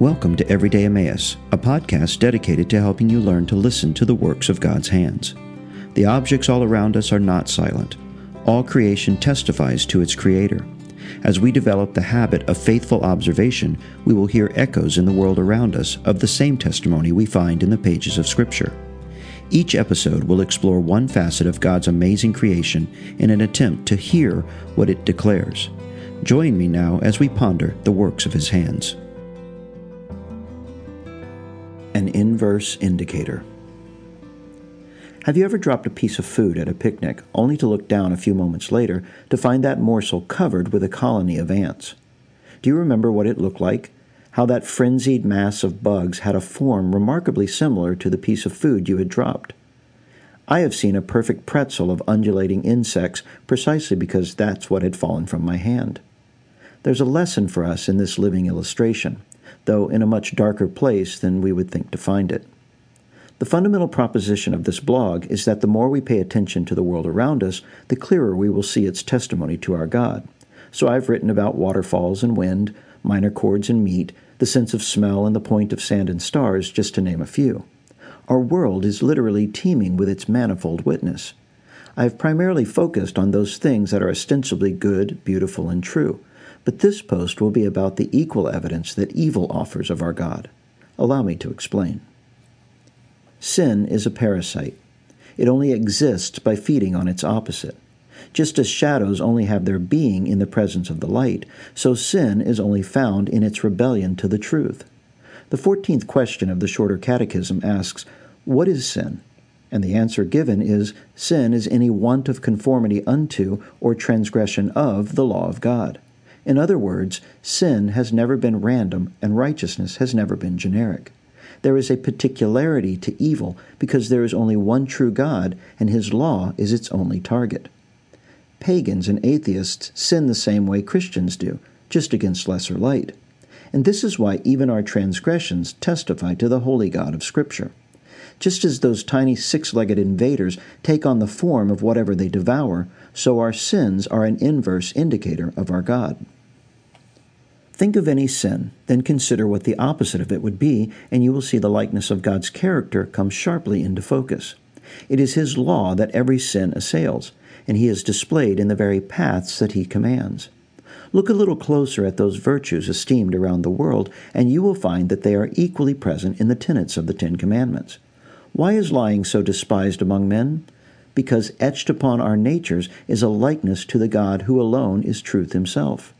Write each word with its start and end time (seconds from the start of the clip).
Welcome 0.00 0.36
to 0.36 0.48
Everyday 0.48 0.84
Emmaus, 0.84 1.36
a 1.50 1.58
podcast 1.58 2.20
dedicated 2.20 2.70
to 2.70 2.80
helping 2.80 3.10
you 3.10 3.18
learn 3.18 3.46
to 3.46 3.56
listen 3.56 3.92
to 3.94 4.04
the 4.04 4.14
works 4.14 4.48
of 4.48 4.60
God's 4.60 4.86
hands. 4.86 5.34
The 5.94 6.04
objects 6.04 6.48
all 6.48 6.62
around 6.62 6.96
us 6.96 7.10
are 7.10 7.18
not 7.18 7.48
silent. 7.48 7.96
All 8.46 8.62
creation 8.62 9.16
testifies 9.16 9.84
to 9.86 10.00
its 10.00 10.14
Creator. 10.14 10.64
As 11.24 11.40
we 11.40 11.50
develop 11.50 11.94
the 11.94 12.00
habit 12.00 12.48
of 12.48 12.56
faithful 12.56 13.00
observation, 13.00 13.76
we 14.04 14.14
will 14.14 14.28
hear 14.28 14.52
echoes 14.54 14.98
in 14.98 15.04
the 15.04 15.10
world 15.10 15.36
around 15.36 15.74
us 15.74 15.98
of 16.04 16.20
the 16.20 16.28
same 16.28 16.56
testimony 16.56 17.10
we 17.10 17.26
find 17.26 17.64
in 17.64 17.70
the 17.70 17.76
pages 17.76 18.18
of 18.18 18.28
Scripture. 18.28 18.72
Each 19.50 19.74
episode 19.74 20.22
will 20.22 20.42
explore 20.42 20.78
one 20.78 21.08
facet 21.08 21.48
of 21.48 21.58
God's 21.58 21.88
amazing 21.88 22.34
creation 22.34 22.86
in 23.18 23.30
an 23.30 23.40
attempt 23.40 23.86
to 23.86 23.96
hear 23.96 24.42
what 24.76 24.90
it 24.90 25.04
declares. 25.04 25.70
Join 26.22 26.56
me 26.56 26.68
now 26.68 27.00
as 27.02 27.18
we 27.18 27.28
ponder 27.28 27.74
the 27.82 27.90
works 27.90 28.26
of 28.26 28.32
His 28.32 28.50
hands 28.50 28.94
inverse 32.14 32.76
indicator. 32.80 33.44
Have 35.24 35.36
you 35.36 35.44
ever 35.44 35.58
dropped 35.58 35.86
a 35.86 35.90
piece 35.90 36.18
of 36.18 36.24
food 36.24 36.56
at 36.56 36.68
a 36.68 36.74
picnic 36.74 37.22
only 37.34 37.56
to 37.58 37.66
look 37.66 37.86
down 37.86 38.12
a 38.12 38.16
few 38.16 38.34
moments 38.34 38.72
later 38.72 39.04
to 39.30 39.36
find 39.36 39.62
that 39.62 39.80
morsel 39.80 40.22
covered 40.22 40.72
with 40.72 40.82
a 40.82 40.88
colony 40.88 41.36
of 41.36 41.50
ants? 41.50 41.94
Do 42.62 42.70
you 42.70 42.76
remember 42.76 43.12
what 43.12 43.26
it 43.26 43.38
looked 43.38 43.60
like? 43.60 43.90
How 44.32 44.46
that 44.46 44.66
frenzied 44.66 45.24
mass 45.24 45.62
of 45.62 45.82
bugs 45.82 46.20
had 46.20 46.34
a 46.34 46.40
form 46.40 46.94
remarkably 46.94 47.46
similar 47.46 47.94
to 47.96 48.08
the 48.08 48.16
piece 48.16 48.46
of 48.46 48.56
food 48.56 48.88
you 48.88 48.96
had 48.96 49.08
dropped? 49.08 49.52
I 50.46 50.60
have 50.60 50.74
seen 50.74 50.96
a 50.96 51.02
perfect 51.02 51.44
pretzel 51.44 51.90
of 51.90 52.02
undulating 52.08 52.64
insects 52.64 53.22
precisely 53.46 53.96
because 53.96 54.34
that's 54.34 54.70
what 54.70 54.82
had 54.82 54.96
fallen 54.96 55.26
from 55.26 55.44
my 55.44 55.56
hand. 55.56 56.00
There's 56.84 57.02
a 57.02 57.04
lesson 57.04 57.48
for 57.48 57.64
us 57.64 57.86
in 57.86 57.98
this 57.98 58.18
living 58.18 58.46
illustration 58.46 59.20
though 59.64 59.88
in 59.88 60.02
a 60.02 60.06
much 60.06 60.36
darker 60.36 60.68
place 60.68 61.18
than 61.18 61.40
we 61.40 61.52
would 61.52 61.70
think 61.70 61.90
to 61.90 61.98
find 61.98 62.32
it. 62.32 62.46
The 63.38 63.46
fundamental 63.46 63.86
proposition 63.88 64.52
of 64.52 64.64
this 64.64 64.80
blog 64.80 65.26
is 65.26 65.44
that 65.44 65.60
the 65.60 65.68
more 65.68 65.88
we 65.88 66.00
pay 66.00 66.18
attention 66.18 66.64
to 66.64 66.74
the 66.74 66.82
world 66.82 67.06
around 67.06 67.44
us, 67.44 67.62
the 67.86 67.96
clearer 67.96 68.34
we 68.34 68.50
will 68.50 68.64
see 68.64 68.84
its 68.84 69.02
testimony 69.02 69.56
to 69.58 69.74
our 69.74 69.86
God. 69.86 70.26
So 70.72 70.88
I've 70.88 71.08
written 71.08 71.30
about 71.30 71.54
waterfalls 71.54 72.24
and 72.24 72.36
wind, 72.36 72.74
minor 73.02 73.30
chords 73.30 73.70
and 73.70 73.84
meat, 73.84 74.12
the 74.38 74.46
sense 74.46 74.74
of 74.74 74.82
smell 74.82 75.24
and 75.24 75.36
the 75.36 75.40
point 75.40 75.72
of 75.72 75.80
sand 75.80 76.10
and 76.10 76.20
stars, 76.20 76.70
just 76.70 76.94
to 76.96 77.00
name 77.00 77.22
a 77.22 77.26
few. 77.26 77.64
Our 78.28 78.40
world 78.40 78.84
is 78.84 79.02
literally 79.02 79.46
teeming 79.46 79.96
with 79.96 80.08
its 80.08 80.28
manifold 80.28 80.84
witness. 80.84 81.32
I 81.96 82.02
have 82.02 82.18
primarily 82.18 82.64
focused 82.64 83.18
on 83.18 83.30
those 83.30 83.56
things 83.56 83.90
that 83.90 84.02
are 84.02 84.10
ostensibly 84.10 84.72
good, 84.72 85.24
beautiful, 85.24 85.70
and 85.70 85.82
true, 85.82 86.20
but 86.68 86.80
this 86.80 87.00
post 87.00 87.40
will 87.40 87.50
be 87.50 87.64
about 87.64 87.96
the 87.96 88.10
equal 88.12 88.46
evidence 88.46 88.92
that 88.92 89.10
evil 89.12 89.46
offers 89.48 89.88
of 89.88 90.02
our 90.02 90.12
God. 90.12 90.50
Allow 90.98 91.22
me 91.22 91.34
to 91.36 91.50
explain. 91.50 92.02
Sin 93.40 93.86
is 93.86 94.04
a 94.04 94.10
parasite. 94.10 94.76
It 95.38 95.48
only 95.48 95.72
exists 95.72 96.38
by 96.38 96.56
feeding 96.56 96.94
on 96.94 97.08
its 97.08 97.24
opposite. 97.24 97.78
Just 98.34 98.58
as 98.58 98.68
shadows 98.68 99.18
only 99.18 99.46
have 99.46 99.64
their 99.64 99.78
being 99.78 100.26
in 100.26 100.40
the 100.40 100.46
presence 100.46 100.90
of 100.90 101.00
the 101.00 101.06
light, 101.06 101.46
so 101.74 101.94
sin 101.94 102.42
is 102.42 102.60
only 102.60 102.82
found 102.82 103.30
in 103.30 103.42
its 103.42 103.64
rebellion 103.64 104.14
to 104.16 104.28
the 104.28 104.36
truth. 104.36 104.84
The 105.48 105.56
14th 105.56 106.06
question 106.06 106.50
of 106.50 106.60
the 106.60 106.68
Shorter 106.68 106.98
Catechism 106.98 107.62
asks, 107.64 108.04
What 108.44 108.68
is 108.68 108.86
sin? 108.86 109.22
And 109.70 109.82
the 109.82 109.94
answer 109.94 110.22
given 110.22 110.60
is, 110.60 110.92
Sin 111.16 111.54
is 111.54 111.66
any 111.68 111.88
want 111.88 112.28
of 112.28 112.42
conformity 112.42 113.02
unto 113.06 113.64
or 113.80 113.94
transgression 113.94 114.70
of 114.72 115.14
the 115.14 115.24
law 115.24 115.48
of 115.48 115.62
God. 115.62 115.98
In 116.48 116.56
other 116.56 116.78
words, 116.78 117.20
sin 117.42 117.88
has 117.88 118.10
never 118.10 118.34
been 118.38 118.62
random 118.62 119.12
and 119.20 119.36
righteousness 119.36 119.98
has 119.98 120.14
never 120.14 120.34
been 120.34 120.56
generic. 120.56 121.12
There 121.60 121.76
is 121.76 121.90
a 121.90 121.96
particularity 121.98 122.96
to 122.96 123.22
evil 123.22 123.58
because 123.78 124.08
there 124.08 124.24
is 124.24 124.32
only 124.32 124.56
one 124.56 124.86
true 124.86 125.10
God 125.10 125.58
and 125.78 125.90
his 125.90 126.14
law 126.14 126.54
is 126.56 126.72
its 126.72 126.90
only 126.90 127.20
target. 127.20 127.68
Pagans 128.60 129.08
and 129.08 129.22
atheists 129.22 129.92
sin 129.94 130.26
the 130.26 130.34
same 130.34 130.66
way 130.66 130.80
Christians 130.80 131.36
do, 131.36 131.58
just 131.90 132.14
against 132.14 132.48
lesser 132.48 132.78
light. 132.78 133.14
And 133.70 133.84
this 133.84 134.02
is 134.02 134.18
why 134.18 134.40
even 134.42 134.70
our 134.70 134.82
transgressions 134.82 135.74
testify 135.74 136.32
to 136.36 136.48
the 136.48 136.60
holy 136.60 136.88
God 136.88 137.14
of 137.14 137.22
Scripture. 137.22 137.72
Just 138.40 138.64
as 138.64 138.80
those 138.80 139.04
tiny 139.04 139.36
six 139.36 139.74
legged 139.74 139.98
invaders 139.98 140.56
take 140.82 141.04
on 141.04 141.18
the 141.18 141.26
form 141.26 141.70
of 141.70 141.82
whatever 141.82 142.14
they 142.14 142.28
devour, 142.28 142.88
so 143.12 143.38
our 143.38 143.52
sins 143.52 144.06
are 144.06 144.24
an 144.24 144.38
inverse 144.40 144.94
indicator 144.96 145.52
of 145.54 145.70
our 145.70 145.82
God. 145.82 146.24
Think 147.78 147.94
of 147.94 148.08
any 148.08 148.26
sin, 148.26 148.72
then 148.86 149.02
consider 149.02 149.46
what 149.46 149.62
the 149.62 149.78
opposite 149.78 150.20
of 150.20 150.32
it 150.32 150.42
would 150.42 150.58
be, 150.58 150.90
and 151.12 151.22
you 151.22 151.32
will 151.32 151.40
see 151.40 151.58
the 151.58 151.70
likeness 151.70 152.10
of 152.10 152.22
God's 152.22 152.50
character 152.50 153.06
come 153.06 153.30
sharply 153.30 153.84
into 153.84 154.02
focus. 154.02 154.56
It 155.08 155.20
is 155.20 155.34
His 155.34 155.56
law 155.56 155.94
that 155.94 156.10
every 156.10 156.40
sin 156.40 156.72
assails, 156.74 157.30
and 157.68 157.76
He 157.76 157.86
is 157.86 158.02
displayed 158.02 158.58
in 158.58 158.66
the 158.66 158.74
very 158.74 159.00
paths 159.00 159.60
that 159.60 159.72
He 159.72 159.84
commands. 159.84 160.48
Look 161.12 161.28
a 161.28 161.32
little 161.32 161.54
closer 161.54 162.04
at 162.04 162.16
those 162.16 162.38
virtues 162.38 162.88
esteemed 162.88 163.32
around 163.32 163.62
the 163.62 163.70
world, 163.70 164.10
and 164.34 164.50
you 164.50 164.60
will 164.60 164.74
find 164.74 165.08
that 165.08 165.22
they 165.22 165.36
are 165.36 165.50
equally 165.52 165.94
present 165.94 166.40
in 166.40 166.48
the 166.48 166.56
tenets 166.56 166.96
of 166.96 167.06
the 167.06 167.14
Ten 167.14 167.36
Commandments. 167.36 167.98
Why 168.54 168.72
is 168.72 168.90
lying 168.90 169.24
so 169.24 169.40
despised 169.40 170.02
among 170.02 170.28
men? 170.28 170.64
Because 171.14 171.52
etched 171.60 171.88
upon 171.88 172.20
our 172.20 172.36
natures 172.36 172.88
is 173.06 173.22
a 173.22 173.28
likeness 173.28 173.84
to 173.84 173.98
the 173.98 174.08
God 174.08 174.42
who 174.42 174.60
alone 174.60 175.04
is 175.04 175.22
truth 175.22 175.52
Himself. 175.52 176.12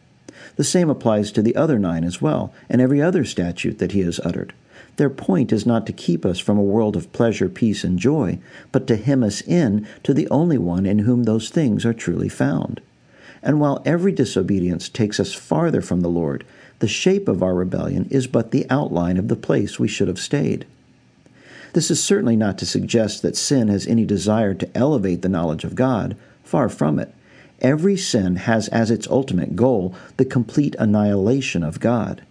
The 0.56 0.64
same 0.64 0.90
applies 0.90 1.32
to 1.32 1.42
the 1.42 1.56
other 1.56 1.78
nine 1.78 2.04
as 2.04 2.20
well, 2.20 2.52
and 2.68 2.80
every 2.80 3.00
other 3.00 3.24
statute 3.24 3.78
that 3.78 3.92
he 3.92 4.00
has 4.00 4.20
uttered. 4.24 4.52
Their 4.96 5.10
point 5.10 5.52
is 5.52 5.64
not 5.64 5.86
to 5.86 5.92
keep 5.92 6.26
us 6.26 6.38
from 6.38 6.58
a 6.58 6.62
world 6.62 6.96
of 6.96 7.12
pleasure, 7.12 7.48
peace, 7.48 7.84
and 7.84 7.98
joy, 7.98 8.38
but 8.72 8.86
to 8.88 8.96
hem 8.96 9.22
us 9.22 9.40
in 9.42 9.86
to 10.02 10.12
the 10.12 10.28
only 10.28 10.58
one 10.58 10.86
in 10.86 11.00
whom 11.00 11.22
those 11.22 11.50
things 11.50 11.86
are 11.86 11.92
truly 11.92 12.28
found. 12.28 12.80
And 13.42 13.60
while 13.60 13.80
every 13.84 14.10
disobedience 14.10 14.88
takes 14.88 15.20
us 15.20 15.32
farther 15.32 15.80
from 15.80 16.00
the 16.00 16.08
Lord, 16.08 16.44
the 16.80 16.88
shape 16.88 17.28
of 17.28 17.42
our 17.42 17.54
rebellion 17.54 18.08
is 18.10 18.26
but 18.26 18.50
the 18.50 18.66
outline 18.68 19.16
of 19.16 19.28
the 19.28 19.36
place 19.36 19.78
we 19.78 19.88
should 19.88 20.08
have 20.08 20.18
stayed. 20.18 20.66
This 21.74 21.90
is 21.90 22.02
certainly 22.02 22.36
not 22.36 22.58
to 22.58 22.66
suggest 22.66 23.22
that 23.22 23.36
sin 23.36 23.68
has 23.68 23.86
any 23.86 24.04
desire 24.04 24.54
to 24.54 24.76
elevate 24.76 25.22
the 25.22 25.28
knowledge 25.28 25.64
of 25.64 25.74
God. 25.74 26.16
Far 26.42 26.68
from 26.68 26.98
it. 26.98 27.14
Every 27.60 27.96
sin 27.96 28.36
has 28.36 28.68
as 28.68 28.90
its 28.90 29.08
ultimate 29.08 29.56
goal 29.56 29.94
the 30.16 30.24
complete 30.24 30.76
annihilation 30.78 31.62
of 31.62 31.80
God. 31.80 32.22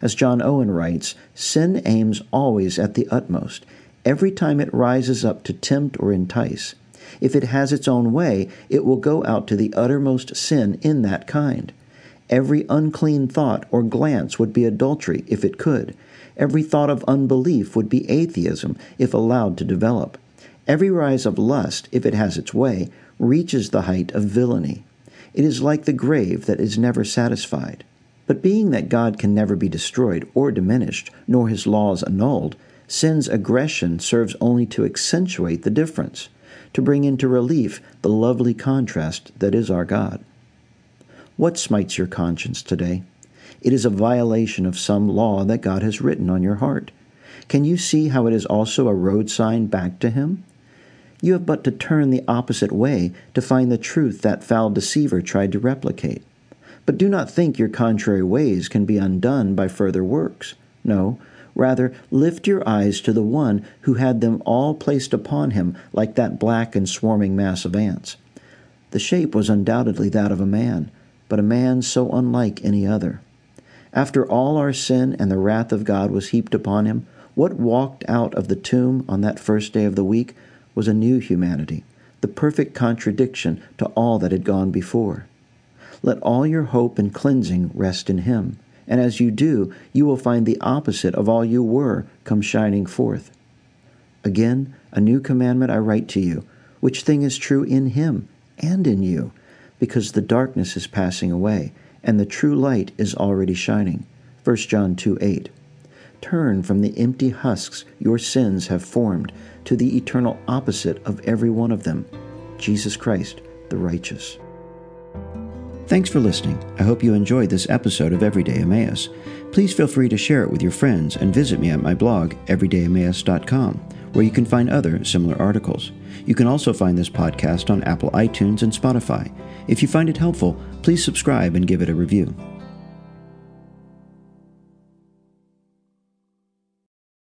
As 0.00 0.16
John 0.16 0.42
Owen 0.42 0.70
writes, 0.70 1.14
sin 1.34 1.80
aims 1.84 2.22
always 2.32 2.78
at 2.78 2.94
the 2.94 3.06
utmost, 3.08 3.64
every 4.04 4.32
time 4.32 4.60
it 4.60 4.74
rises 4.74 5.24
up 5.24 5.44
to 5.44 5.52
tempt 5.52 5.96
or 6.00 6.12
entice. 6.12 6.74
If 7.20 7.36
it 7.36 7.44
has 7.44 7.72
its 7.72 7.86
own 7.86 8.12
way, 8.12 8.48
it 8.68 8.84
will 8.84 8.96
go 8.96 9.24
out 9.24 9.46
to 9.48 9.56
the 9.56 9.72
uttermost 9.74 10.34
sin 10.34 10.78
in 10.82 11.02
that 11.02 11.28
kind. 11.28 11.72
Every 12.28 12.64
unclean 12.68 13.28
thought 13.28 13.66
or 13.70 13.82
glance 13.82 14.38
would 14.38 14.52
be 14.52 14.64
adultery 14.64 15.22
if 15.28 15.44
it 15.44 15.58
could. 15.58 15.94
Every 16.36 16.62
thought 16.62 16.90
of 16.90 17.04
unbelief 17.06 17.76
would 17.76 17.88
be 17.88 18.08
atheism 18.10 18.76
if 18.98 19.14
allowed 19.14 19.56
to 19.58 19.64
develop. 19.64 20.18
Every 20.68 20.90
rise 20.90 21.26
of 21.26 21.38
lust, 21.38 21.88
if 21.90 22.06
it 22.06 22.14
has 22.14 22.38
its 22.38 22.54
way, 22.54 22.88
reaches 23.18 23.70
the 23.70 23.82
height 23.82 24.12
of 24.12 24.24
villainy. 24.24 24.84
It 25.34 25.44
is 25.44 25.60
like 25.60 25.86
the 25.86 25.92
grave 25.92 26.46
that 26.46 26.60
is 26.60 26.78
never 26.78 27.04
satisfied. 27.04 27.84
But 28.26 28.42
being 28.42 28.70
that 28.70 28.88
God 28.88 29.18
can 29.18 29.34
never 29.34 29.56
be 29.56 29.68
destroyed 29.68 30.28
or 30.34 30.52
diminished, 30.52 31.10
nor 31.26 31.48
his 31.48 31.66
laws 31.66 32.04
annulled, 32.04 32.54
sin's 32.86 33.28
aggression 33.28 33.98
serves 33.98 34.36
only 34.40 34.64
to 34.66 34.84
accentuate 34.84 35.62
the 35.62 35.70
difference, 35.70 36.28
to 36.74 36.82
bring 36.82 37.02
into 37.04 37.26
relief 37.26 37.82
the 38.02 38.08
lovely 38.08 38.54
contrast 38.54 39.32
that 39.40 39.54
is 39.54 39.70
our 39.70 39.84
God. 39.84 40.24
What 41.36 41.58
smites 41.58 41.98
your 41.98 42.06
conscience 42.06 42.62
today? 42.62 43.02
It 43.60 43.72
is 43.72 43.84
a 43.84 43.90
violation 43.90 44.64
of 44.64 44.78
some 44.78 45.08
law 45.08 45.44
that 45.44 45.60
God 45.60 45.82
has 45.82 46.00
written 46.00 46.30
on 46.30 46.42
your 46.42 46.56
heart. 46.56 46.92
Can 47.48 47.64
you 47.64 47.76
see 47.76 48.08
how 48.08 48.26
it 48.26 48.32
is 48.32 48.46
also 48.46 48.86
a 48.86 48.94
road 48.94 49.28
sign 49.28 49.66
back 49.66 49.98
to 49.98 50.10
Him? 50.10 50.44
You 51.22 51.34
have 51.34 51.46
but 51.46 51.62
to 51.64 51.70
turn 51.70 52.10
the 52.10 52.24
opposite 52.26 52.72
way 52.72 53.12
to 53.34 53.40
find 53.40 53.70
the 53.70 53.78
truth 53.78 54.22
that 54.22 54.42
foul 54.42 54.70
deceiver 54.70 55.22
tried 55.22 55.52
to 55.52 55.60
replicate. 55.60 56.24
But 56.84 56.98
do 56.98 57.08
not 57.08 57.30
think 57.30 57.58
your 57.58 57.68
contrary 57.68 58.24
ways 58.24 58.68
can 58.68 58.84
be 58.84 58.98
undone 58.98 59.54
by 59.54 59.68
further 59.68 60.02
works. 60.02 60.54
No, 60.82 61.18
rather 61.54 61.94
lift 62.10 62.48
your 62.48 62.68
eyes 62.68 63.00
to 63.02 63.12
the 63.12 63.22
one 63.22 63.64
who 63.82 63.94
had 63.94 64.20
them 64.20 64.42
all 64.44 64.74
placed 64.74 65.14
upon 65.14 65.52
him 65.52 65.76
like 65.92 66.16
that 66.16 66.40
black 66.40 66.74
and 66.74 66.88
swarming 66.88 67.36
mass 67.36 67.64
of 67.64 67.76
ants. 67.76 68.16
The 68.90 68.98
shape 68.98 69.32
was 69.32 69.48
undoubtedly 69.48 70.08
that 70.08 70.32
of 70.32 70.40
a 70.40 70.46
man, 70.46 70.90
but 71.28 71.38
a 71.38 71.42
man 71.42 71.82
so 71.82 72.10
unlike 72.10 72.64
any 72.64 72.84
other. 72.84 73.20
After 73.92 74.26
all 74.26 74.56
our 74.56 74.72
sin 74.72 75.14
and 75.20 75.30
the 75.30 75.38
wrath 75.38 75.70
of 75.70 75.84
God 75.84 76.10
was 76.10 76.30
heaped 76.30 76.52
upon 76.52 76.86
him, 76.86 77.06
what 77.36 77.54
walked 77.54 78.04
out 78.08 78.34
of 78.34 78.48
the 78.48 78.56
tomb 78.56 79.04
on 79.08 79.20
that 79.20 79.38
first 79.38 79.72
day 79.72 79.84
of 79.84 79.94
the 79.94 80.04
week 80.04 80.34
was 80.74 80.88
a 80.88 80.94
new 80.94 81.18
humanity, 81.18 81.84
the 82.20 82.28
perfect 82.28 82.74
contradiction 82.74 83.62
to 83.78 83.86
all 83.88 84.18
that 84.18 84.32
had 84.32 84.44
gone 84.44 84.70
before. 84.70 85.26
Let 86.02 86.18
all 86.18 86.46
your 86.46 86.64
hope 86.64 86.98
and 86.98 87.12
cleansing 87.12 87.70
rest 87.74 88.10
in 88.10 88.18
Him, 88.18 88.58
and 88.86 89.00
as 89.00 89.20
you 89.20 89.30
do, 89.30 89.72
you 89.92 90.04
will 90.04 90.16
find 90.16 90.44
the 90.44 90.60
opposite 90.60 91.14
of 91.14 91.28
all 91.28 91.44
you 91.44 91.62
were 91.62 92.06
come 92.24 92.42
shining 92.42 92.86
forth. 92.86 93.30
Again, 94.24 94.74
a 94.92 95.00
new 95.00 95.20
commandment 95.20 95.70
I 95.70 95.78
write 95.78 96.08
to 96.08 96.20
you, 96.20 96.44
which 96.80 97.02
thing 97.02 97.22
is 97.22 97.38
true 97.38 97.62
in 97.62 97.86
him 97.90 98.28
and 98.58 98.86
in 98.86 99.02
you, 99.02 99.32
because 99.78 100.12
the 100.12 100.20
darkness 100.20 100.76
is 100.76 100.86
passing 100.86 101.32
away, 101.32 101.72
and 102.02 102.18
the 102.18 102.26
true 102.26 102.54
light 102.54 102.92
is 102.98 103.14
already 103.14 103.54
shining. 103.54 104.04
1 104.44 104.56
John 104.56 104.94
2 104.96 105.18
8. 105.20 105.48
Turn 106.22 106.62
from 106.62 106.80
the 106.80 106.96
empty 106.98 107.30
husks 107.30 107.84
your 107.98 108.16
sins 108.16 108.68
have 108.68 108.82
formed 108.82 109.32
to 109.64 109.76
the 109.76 109.96
eternal 109.96 110.38
opposite 110.48 111.04
of 111.04 111.20
every 111.20 111.50
one 111.50 111.70
of 111.72 111.82
them 111.82 112.06
Jesus 112.56 112.96
Christ, 112.96 113.40
the 113.68 113.76
righteous. 113.76 114.38
Thanks 115.88 116.08
for 116.08 116.20
listening. 116.20 116.58
I 116.78 116.84
hope 116.84 117.02
you 117.02 117.12
enjoyed 117.12 117.50
this 117.50 117.68
episode 117.68 118.12
of 118.12 118.22
Everyday 118.22 118.54
Emmaus. 118.54 119.08
Please 119.50 119.74
feel 119.74 119.88
free 119.88 120.08
to 120.08 120.16
share 120.16 120.44
it 120.44 120.50
with 120.50 120.62
your 120.62 120.70
friends 120.70 121.16
and 121.16 121.34
visit 121.34 121.58
me 121.58 121.70
at 121.70 121.82
my 121.82 121.92
blog, 121.92 122.34
everydayemmaus.com, 122.46 123.74
where 124.12 124.24
you 124.24 124.30
can 124.30 124.46
find 124.46 124.70
other 124.70 125.04
similar 125.04 125.36
articles. 125.42 125.90
You 126.24 126.36
can 126.36 126.46
also 126.46 126.72
find 126.72 126.96
this 126.96 127.10
podcast 127.10 127.68
on 127.68 127.82
Apple 127.82 128.10
iTunes 128.12 128.62
and 128.62 128.72
Spotify. 128.72 129.30
If 129.66 129.82
you 129.82 129.88
find 129.88 130.08
it 130.08 130.16
helpful, 130.16 130.56
please 130.82 131.04
subscribe 131.04 131.56
and 131.56 131.66
give 131.66 131.82
it 131.82 131.90
a 131.90 131.94
review. 131.94 132.34